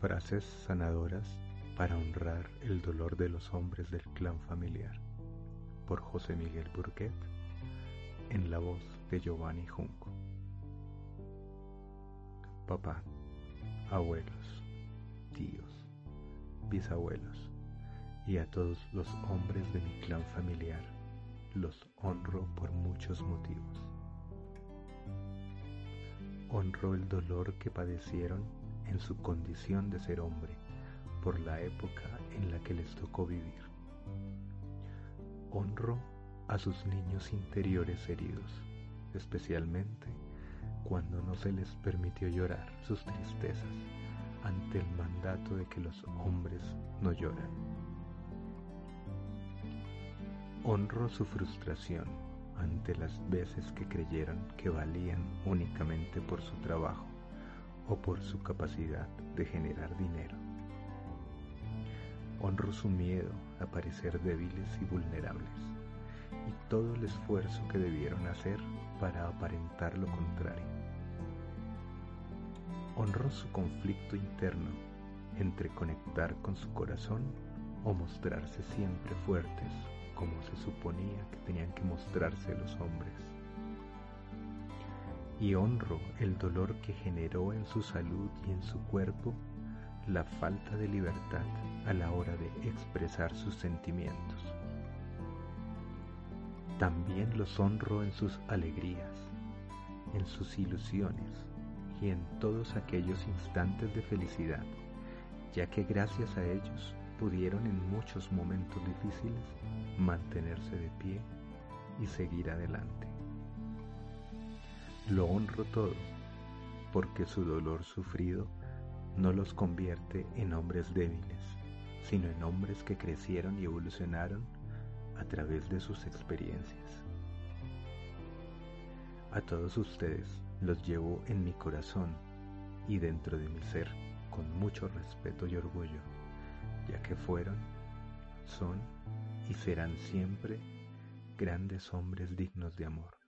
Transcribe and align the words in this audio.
Frases 0.00 0.44
sanadoras 0.44 1.38
para 1.76 1.96
honrar 1.96 2.48
el 2.62 2.80
dolor 2.80 3.16
de 3.16 3.28
los 3.28 3.52
hombres 3.52 3.90
del 3.90 4.02
clan 4.14 4.38
familiar. 4.42 4.96
Por 5.88 6.00
José 6.00 6.36
Miguel 6.36 6.70
Burquet, 6.72 7.12
en 8.30 8.48
la 8.48 8.58
voz 8.58 8.80
de 9.10 9.18
Giovanni 9.18 9.66
Junco. 9.66 10.12
Papá, 12.68 13.02
abuelos, 13.90 14.62
tíos, 15.34 15.84
bisabuelos 16.70 17.50
y 18.24 18.36
a 18.36 18.48
todos 18.52 18.78
los 18.92 19.08
hombres 19.28 19.72
de 19.72 19.80
mi 19.80 20.00
clan 20.02 20.24
familiar 20.34 20.84
los 21.54 21.88
honro 21.96 22.46
por 22.54 22.70
muchos 22.70 23.20
motivos. 23.20 23.82
Honro 26.50 26.94
el 26.94 27.08
dolor 27.08 27.54
que 27.54 27.68
padecieron 27.68 28.44
en 28.88 28.98
su 29.00 29.16
condición 29.18 29.90
de 29.90 30.00
ser 30.00 30.20
hombre 30.20 30.56
por 31.22 31.38
la 31.40 31.60
época 31.60 32.18
en 32.36 32.50
la 32.50 32.58
que 32.60 32.74
les 32.74 32.94
tocó 32.94 33.26
vivir. 33.26 33.62
Honro 35.50 35.98
a 36.46 36.58
sus 36.58 36.86
niños 36.86 37.32
interiores 37.32 38.08
heridos, 38.08 38.50
especialmente 39.14 40.06
cuando 40.84 41.20
no 41.22 41.34
se 41.34 41.52
les 41.52 41.68
permitió 41.76 42.28
llorar 42.28 42.66
sus 42.82 43.04
tristezas 43.04 43.68
ante 44.44 44.78
el 44.78 44.88
mandato 44.96 45.56
de 45.56 45.66
que 45.66 45.80
los 45.80 46.02
hombres 46.04 46.62
no 47.02 47.12
lloran. 47.12 47.50
Honro 50.64 51.08
su 51.08 51.24
frustración 51.24 52.06
ante 52.58 52.94
las 52.94 53.18
veces 53.28 53.70
que 53.72 53.86
creyeron 53.86 54.38
que 54.56 54.68
valían 54.68 55.24
únicamente 55.46 56.20
por 56.20 56.42
su 56.42 56.54
trabajo 56.56 57.07
o 57.88 57.96
por 57.96 58.20
su 58.20 58.42
capacidad 58.42 59.08
de 59.34 59.44
generar 59.44 59.96
dinero. 59.96 60.36
Honro 62.40 62.72
su 62.72 62.88
miedo 62.88 63.30
a 63.60 63.66
parecer 63.66 64.20
débiles 64.20 64.78
y 64.80 64.84
vulnerables 64.84 65.50
y 66.46 66.68
todo 66.68 66.94
el 66.94 67.04
esfuerzo 67.04 67.66
que 67.68 67.78
debieron 67.78 68.26
hacer 68.26 68.58
para 69.00 69.28
aparentar 69.28 69.96
lo 69.98 70.06
contrario. 70.06 70.64
Honro 72.96 73.30
su 73.30 73.50
conflicto 73.52 74.16
interno 74.16 74.70
entre 75.38 75.68
conectar 75.70 76.34
con 76.42 76.56
su 76.56 76.72
corazón 76.72 77.22
o 77.84 77.94
mostrarse 77.94 78.62
siempre 78.74 79.14
fuertes 79.26 79.72
como 80.14 80.42
se 80.42 80.56
suponía 80.56 81.24
que 81.30 81.36
tenían 81.46 81.72
que 81.72 81.82
mostrarse 81.82 82.52
los 82.56 82.74
hombres 82.80 83.14
y 85.40 85.54
honro 85.54 86.00
el 86.18 86.36
dolor 86.36 86.74
que 86.80 86.92
generó 86.92 87.52
en 87.52 87.64
su 87.64 87.82
salud 87.82 88.30
y 88.46 88.50
en 88.50 88.62
su 88.62 88.78
cuerpo 88.84 89.34
la 90.08 90.24
falta 90.24 90.76
de 90.76 90.88
libertad 90.88 91.44
a 91.86 91.92
la 91.92 92.10
hora 92.10 92.34
de 92.36 92.68
expresar 92.68 93.34
sus 93.34 93.54
sentimientos. 93.54 94.54
También 96.78 97.36
los 97.36 97.58
honro 97.60 98.02
en 98.02 98.12
sus 98.12 98.40
alegrías, 98.48 99.28
en 100.14 100.24
sus 100.26 100.58
ilusiones 100.58 101.46
y 102.00 102.08
en 102.08 102.24
todos 102.40 102.74
aquellos 102.76 103.26
instantes 103.26 103.94
de 103.94 104.02
felicidad, 104.02 104.64
ya 105.52 105.68
que 105.68 105.84
gracias 105.84 106.36
a 106.36 106.44
ellos 106.44 106.94
pudieron 107.18 107.66
en 107.66 107.90
muchos 107.90 108.30
momentos 108.32 108.80
difíciles 108.86 109.42
mantenerse 109.98 110.76
de 110.76 110.90
pie 111.02 111.20
y 112.00 112.06
seguir 112.06 112.50
adelante. 112.50 113.17
Lo 115.10 115.24
honro 115.24 115.64
todo, 115.64 115.94
porque 116.92 117.24
su 117.24 117.42
dolor 117.42 117.82
sufrido 117.82 118.46
no 119.16 119.32
los 119.32 119.54
convierte 119.54 120.26
en 120.36 120.52
hombres 120.52 120.92
débiles, 120.92 121.40
sino 122.02 122.28
en 122.28 122.42
hombres 122.42 122.84
que 122.84 122.98
crecieron 122.98 123.58
y 123.58 123.64
evolucionaron 123.64 124.44
a 125.18 125.24
través 125.24 125.66
de 125.70 125.80
sus 125.80 126.04
experiencias. 126.06 127.02
A 129.32 129.40
todos 129.40 129.78
ustedes 129.78 130.42
los 130.60 130.86
llevo 130.86 131.22
en 131.26 131.42
mi 131.42 131.54
corazón 131.54 132.14
y 132.86 132.98
dentro 132.98 133.38
de 133.38 133.48
mi 133.48 133.62
ser 133.62 133.88
con 134.28 134.58
mucho 134.58 134.88
respeto 134.88 135.46
y 135.46 135.56
orgullo, 135.56 136.00
ya 136.86 137.00
que 137.02 137.16
fueron, 137.16 137.56
son 138.44 138.78
y 139.48 139.54
serán 139.54 139.96
siempre 139.96 140.60
grandes 141.38 141.94
hombres 141.94 142.36
dignos 142.36 142.76
de 142.76 142.84
amor. 142.84 143.27